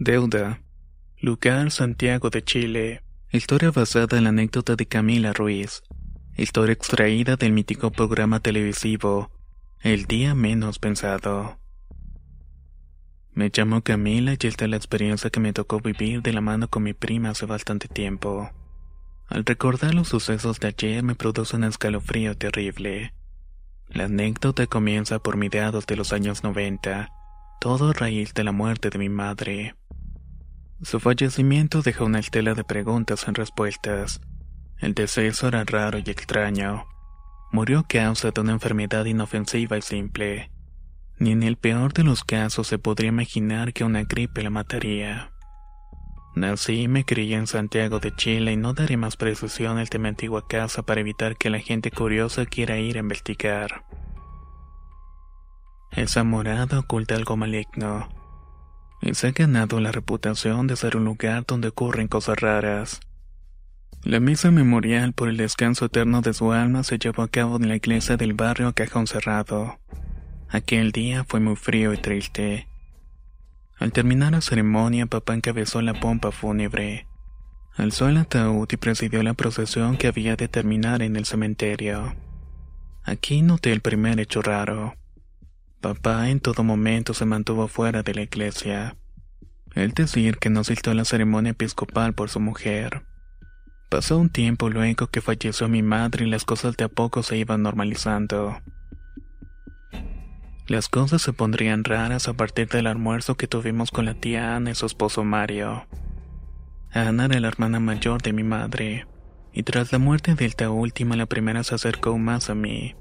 Deuda. 0.00 0.62
Lugar 1.20 1.72
Santiago 1.72 2.30
de 2.30 2.44
Chile. 2.44 3.02
Historia 3.32 3.72
basada 3.72 4.16
en 4.16 4.24
la 4.24 4.30
anécdota 4.30 4.76
de 4.76 4.86
Camila 4.86 5.32
Ruiz. 5.32 5.82
Historia 6.36 6.72
extraída 6.72 7.34
del 7.34 7.50
mítico 7.50 7.90
programa 7.90 8.38
televisivo 8.38 9.32
El 9.80 10.04
día 10.04 10.36
menos 10.36 10.78
pensado. 10.78 11.58
Me 13.32 13.50
llamo 13.52 13.82
Camila 13.82 14.34
y 14.40 14.46
esta 14.46 14.66
es 14.66 14.70
la 14.70 14.76
experiencia 14.76 15.30
que 15.30 15.40
me 15.40 15.52
tocó 15.52 15.80
vivir 15.80 16.22
de 16.22 16.32
la 16.32 16.42
mano 16.42 16.68
con 16.68 16.84
mi 16.84 16.94
prima 16.94 17.30
hace 17.30 17.46
bastante 17.46 17.88
tiempo. 17.88 18.52
Al 19.26 19.44
recordar 19.44 19.94
los 19.94 20.06
sucesos 20.06 20.60
de 20.60 20.68
ayer 20.68 21.02
me 21.02 21.16
produce 21.16 21.56
un 21.56 21.64
escalofrío 21.64 22.36
terrible. 22.36 23.14
La 23.88 24.04
anécdota 24.04 24.68
comienza 24.68 25.18
por 25.18 25.36
mediados 25.36 25.88
de 25.88 25.96
los 25.96 26.12
años 26.12 26.44
90, 26.44 27.10
todo 27.60 27.88
a 27.88 27.92
raíz 27.92 28.32
de 28.32 28.44
la 28.44 28.52
muerte 28.52 28.90
de 28.90 28.98
mi 29.00 29.08
madre. 29.08 29.74
Su 30.80 31.00
fallecimiento 31.00 31.82
dejó 31.82 32.04
una 32.04 32.20
estela 32.20 32.54
de 32.54 32.62
preguntas 32.62 33.20
sin 33.20 33.34
respuestas. 33.34 34.20
El 34.78 34.94
deceso 34.94 35.48
era 35.48 35.64
raro 35.64 35.98
y 35.98 36.08
extraño. 36.08 36.86
Murió 37.50 37.80
a 37.80 37.86
causa 37.86 38.30
de 38.30 38.40
una 38.40 38.52
enfermedad 38.52 39.04
inofensiva 39.04 39.76
y 39.76 39.82
simple. 39.82 40.52
Ni 41.18 41.32
en 41.32 41.42
el 41.42 41.56
peor 41.56 41.92
de 41.94 42.04
los 42.04 42.22
casos 42.22 42.68
se 42.68 42.78
podría 42.78 43.08
imaginar 43.08 43.72
que 43.72 43.82
una 43.82 44.04
gripe 44.04 44.40
la 44.44 44.50
mataría. 44.50 45.32
Nací 46.36 46.82
y 46.82 46.88
me 46.88 47.04
crié 47.04 47.34
en 47.34 47.48
Santiago 47.48 47.98
de 47.98 48.14
Chile 48.14 48.52
y 48.52 48.56
no 48.56 48.72
daré 48.72 48.96
más 48.96 49.16
precisión 49.16 49.82
de 49.82 49.98
mi 49.98 50.08
antigua 50.08 50.46
casa 50.46 50.82
para 50.82 51.00
evitar 51.00 51.36
que 51.36 51.50
la 51.50 51.58
gente 51.58 51.90
curiosa 51.90 52.46
quiera 52.46 52.78
ir 52.78 52.98
a 52.98 53.00
investigar. 53.00 53.84
Esa 55.90 56.22
morada 56.22 56.78
oculta 56.78 57.16
algo 57.16 57.36
maligno 57.36 58.17
y 59.00 59.14
se 59.14 59.28
ha 59.28 59.32
ganado 59.32 59.80
la 59.80 59.92
reputación 59.92 60.66
de 60.66 60.76
ser 60.76 60.96
un 60.96 61.04
lugar 61.04 61.44
donde 61.46 61.68
ocurren 61.68 62.08
cosas 62.08 62.40
raras. 62.40 63.00
La 64.02 64.20
misa 64.20 64.50
memorial 64.50 65.12
por 65.12 65.28
el 65.28 65.36
descanso 65.36 65.86
eterno 65.86 66.20
de 66.20 66.32
su 66.32 66.52
alma 66.52 66.84
se 66.84 66.98
llevó 66.98 67.22
a 67.22 67.28
cabo 67.28 67.56
en 67.56 67.68
la 67.68 67.76
iglesia 67.76 68.16
del 68.16 68.32
barrio 68.32 68.72
Cajón 68.72 69.06
Cerrado. 69.06 69.78
Aquel 70.48 70.92
día 70.92 71.24
fue 71.24 71.40
muy 71.40 71.56
frío 71.56 71.92
y 71.92 71.98
triste. 71.98 72.68
Al 73.78 73.92
terminar 73.92 74.32
la 74.32 74.40
ceremonia, 74.40 75.06
papá 75.06 75.34
encabezó 75.34 75.82
la 75.82 75.94
pompa 75.94 76.32
fúnebre. 76.32 77.06
Alzó 77.76 78.08
el 78.08 78.16
ataúd 78.16 78.66
y 78.72 78.76
presidió 78.76 79.22
la 79.22 79.34
procesión 79.34 79.96
que 79.96 80.08
había 80.08 80.34
de 80.34 80.48
terminar 80.48 81.02
en 81.02 81.14
el 81.14 81.26
cementerio. 81.26 82.16
Aquí 83.04 83.40
noté 83.42 83.72
el 83.72 83.80
primer 83.80 84.18
hecho 84.18 84.42
raro. 84.42 84.97
Papá 85.80 86.28
en 86.28 86.40
todo 86.40 86.64
momento 86.64 87.14
se 87.14 87.24
mantuvo 87.24 87.68
fuera 87.68 88.02
de 88.02 88.12
la 88.12 88.22
iglesia. 88.22 88.96
El 89.76 89.92
decir 89.92 90.38
que 90.38 90.50
no 90.50 90.60
asistió 90.60 90.90
a 90.90 90.94
la 90.96 91.04
ceremonia 91.04 91.52
episcopal 91.52 92.14
por 92.14 92.30
su 92.30 92.40
mujer. 92.40 93.04
Pasó 93.88 94.18
un 94.18 94.28
tiempo 94.28 94.70
luego 94.70 95.06
que 95.06 95.20
falleció 95.20 95.68
mi 95.68 95.82
madre 95.82 96.26
y 96.26 96.28
las 96.28 96.44
cosas 96.44 96.76
de 96.76 96.84
a 96.84 96.88
poco 96.88 97.22
se 97.22 97.36
iban 97.36 97.62
normalizando. 97.62 98.60
Las 100.66 100.88
cosas 100.88 101.22
se 101.22 101.32
pondrían 101.32 101.84
raras 101.84 102.26
a 102.26 102.34
partir 102.34 102.68
del 102.68 102.88
almuerzo 102.88 103.36
que 103.36 103.46
tuvimos 103.46 103.92
con 103.92 104.04
la 104.04 104.14
tía 104.14 104.56
Ana 104.56 104.72
y 104.72 104.74
su 104.74 104.84
esposo 104.84 105.22
Mario. 105.22 105.86
Ana 106.92 107.26
era 107.26 107.38
la 107.38 107.48
hermana 107.48 107.78
mayor 107.78 108.20
de 108.20 108.32
mi 108.32 108.42
madre, 108.42 109.06
y 109.52 109.62
tras 109.62 109.92
la 109.92 109.98
muerte 109.98 110.34
de 110.34 110.44
esta 110.44 110.70
última 110.70 111.14
la 111.14 111.26
primera 111.26 111.62
se 111.62 111.76
acercó 111.76 112.18
más 112.18 112.50
a 112.50 112.56
mí. 112.56 112.96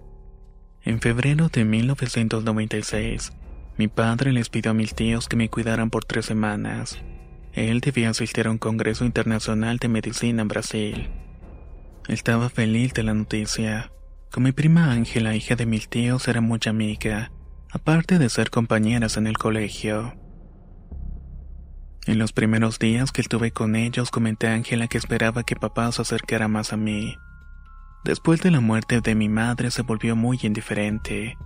En 0.88 1.02
febrero 1.02 1.50
de 1.50 1.66
1996, 1.66 3.34
mi 3.78 3.90
padre 3.90 4.32
les 4.32 4.48
pidió 4.48 4.72
a 4.72 4.74
mis 4.74 4.96
tíos 4.96 5.28
que 5.28 5.36
me 5.36 5.50
cuidaran 5.50 5.90
por 5.90 6.06
tres 6.06 6.28
semanas. 6.28 6.98
Él 7.52 7.82
debía 7.82 8.12
asistir 8.12 8.48
a 8.48 8.52
un 8.52 8.58
congreso 8.58 9.04
internacional 9.04 9.80
de 9.80 9.90
medicina 9.90 10.44
en 10.44 10.48
Brasil. 10.48 11.10
Estaba 12.08 12.48
feliz 12.48 12.94
de 12.94 13.04
la 13.04 13.14
noticia. 13.14 13.92
Con 14.32 14.44
mi 14.44 14.54
prima 14.54 14.94
Ángela, 14.94 15.36
hija 15.36 15.58
de 15.58 15.66
mis 15.66 15.90
tíos, 15.90 16.26
era 16.30 16.40
muy 16.40 16.62
amiga, 16.66 17.34
aparte 17.70 18.18
de 18.18 18.30
ser 18.30 18.50
compañeras 18.50 19.18
en 19.18 19.28
el 19.28 19.38
colegio. 19.38 20.16
En 22.06 22.18
los 22.18 22.32
primeros 22.32 22.80
días 22.80 23.12
que 23.12 23.20
estuve 23.20 23.52
con 23.52 23.76
ellos, 23.76 24.10
comenté 24.10 24.48
a 24.48 24.54
Ángela 24.54 24.88
que 24.88 24.98
esperaba 24.98 25.44
que 25.44 25.58
papá 25.58 25.92
se 25.92 26.04
acercara 26.04 26.48
más 26.48 26.72
a 26.72 26.78
mí. 26.78 27.18
Después 28.08 28.40
de 28.40 28.52
la 28.52 28.62
muerte 28.62 29.02
de 29.02 29.16
mi 29.16 29.28
madre 29.28 29.70
se 29.70 29.82
volvió 29.82 30.16
muy 30.16 30.40
indiferente. 30.42 31.38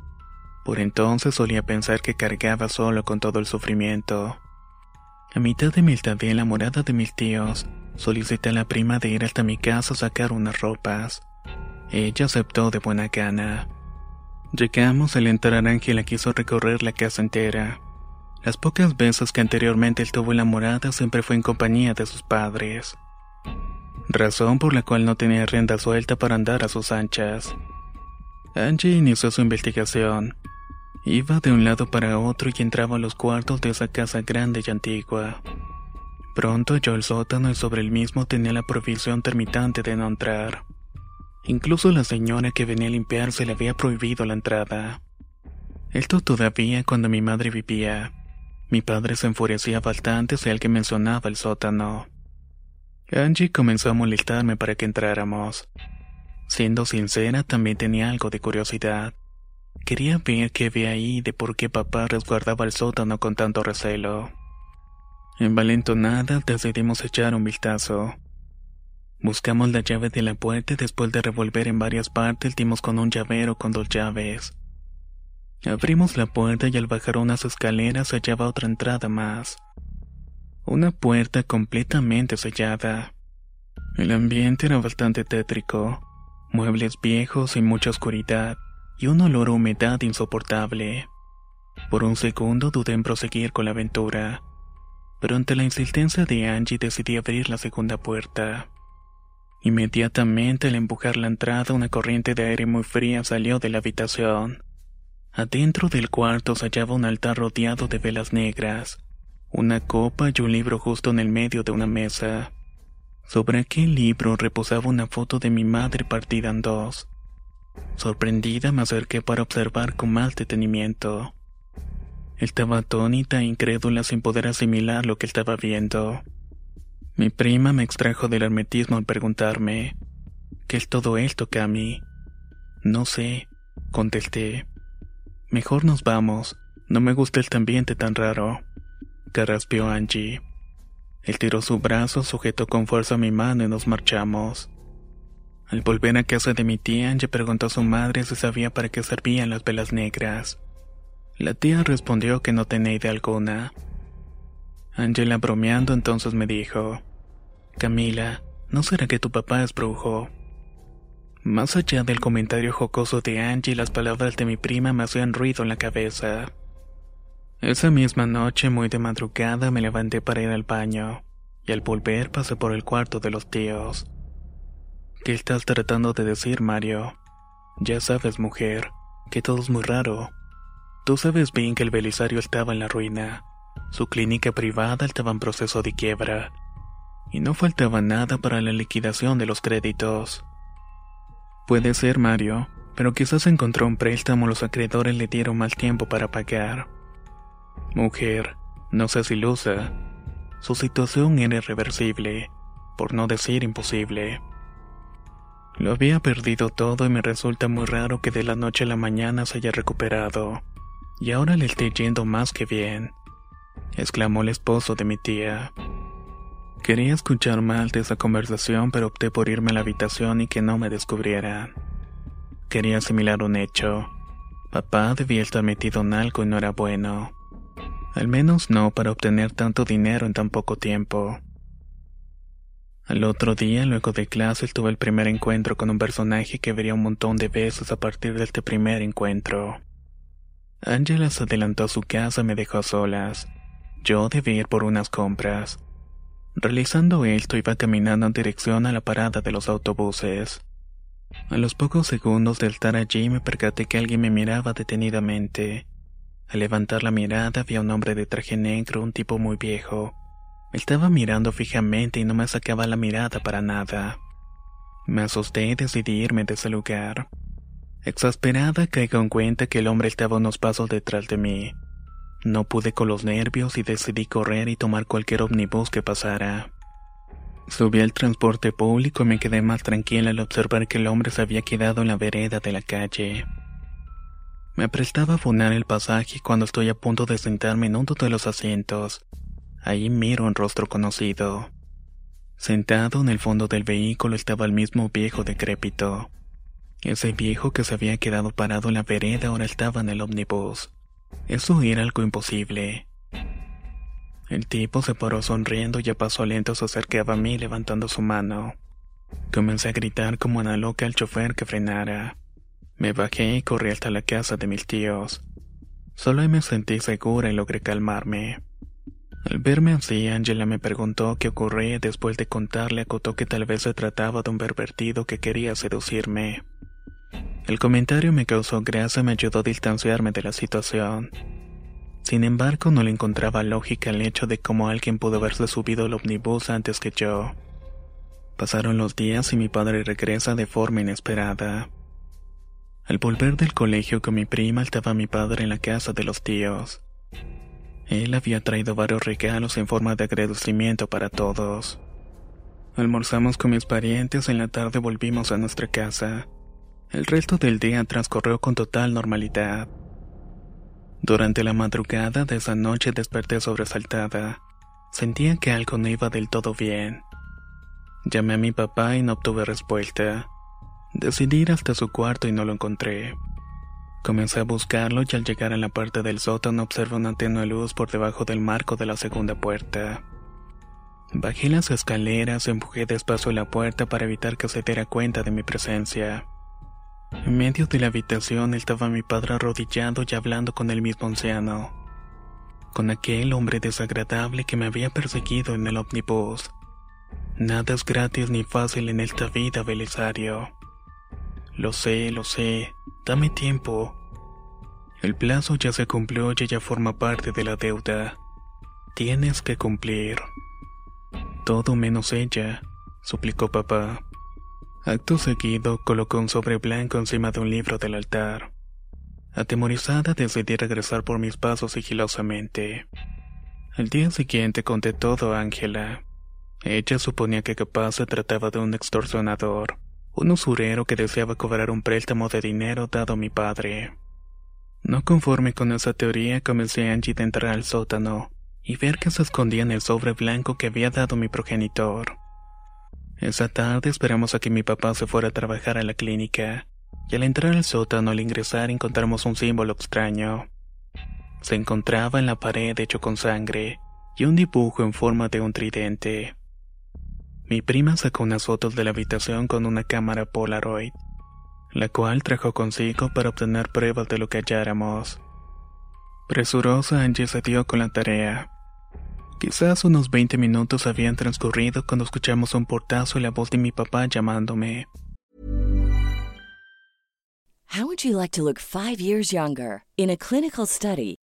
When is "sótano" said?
37.04-37.50, 51.36-52.08, 62.72-63.20, 376.40-376.84, 437.84-438.52, 447.84-448.32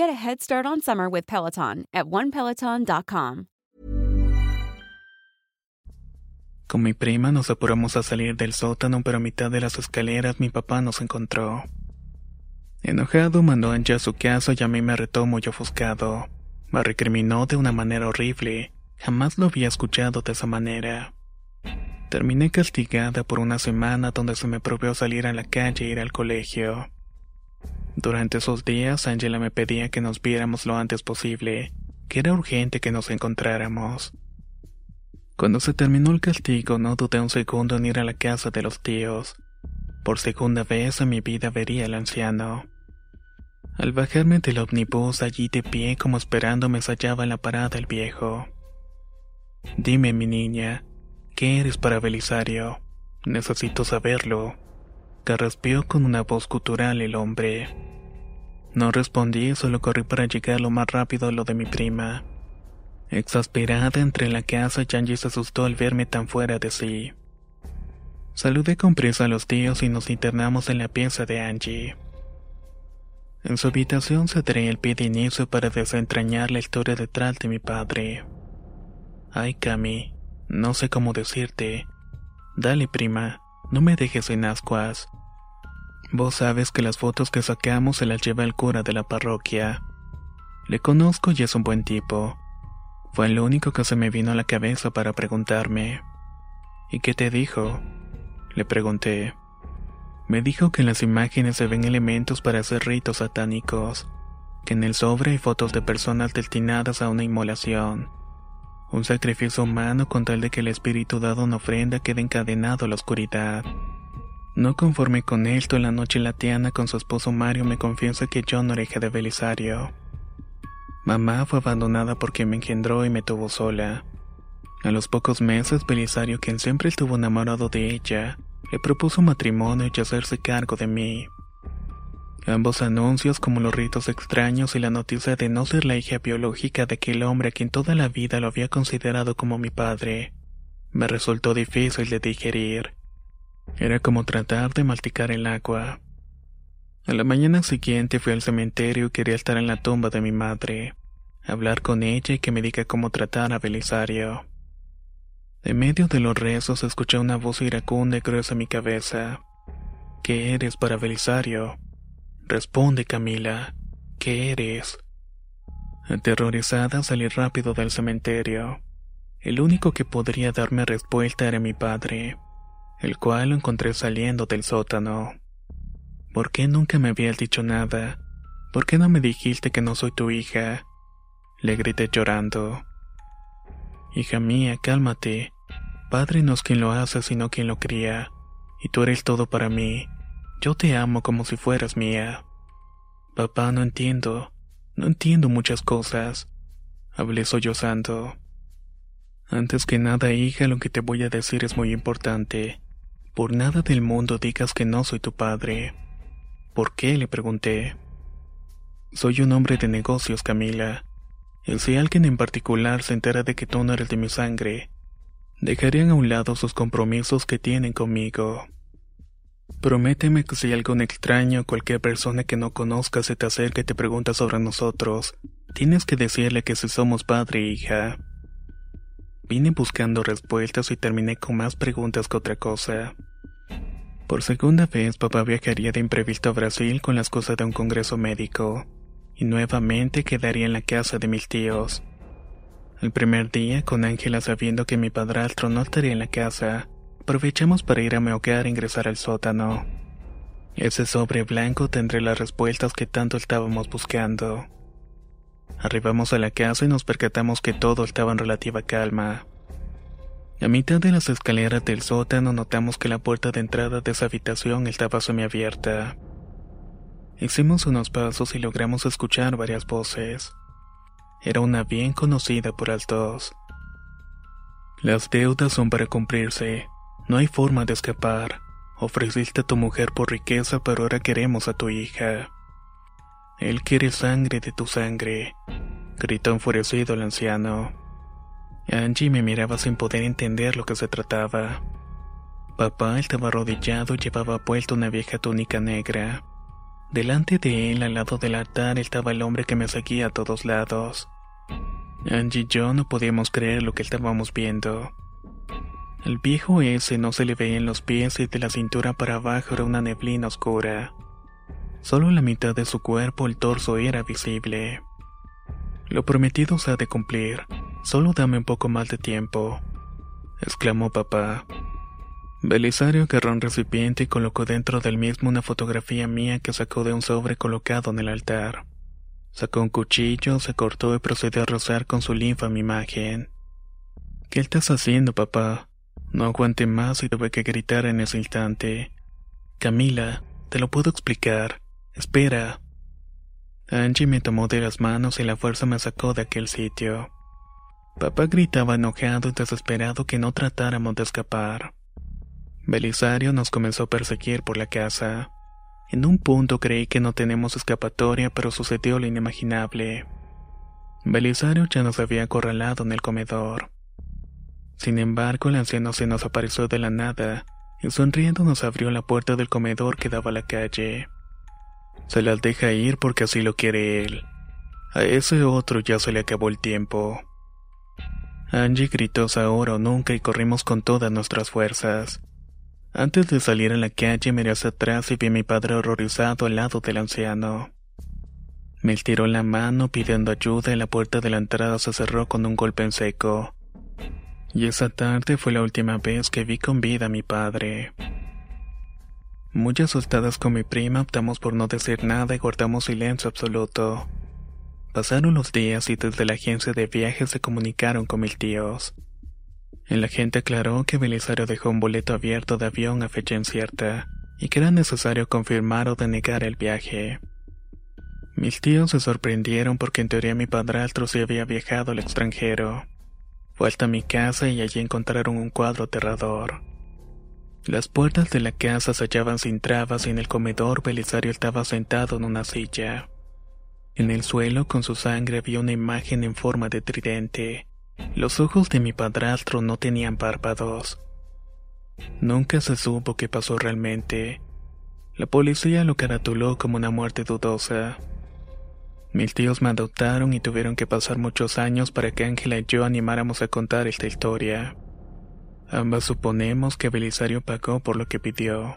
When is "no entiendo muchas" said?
194.94-195.80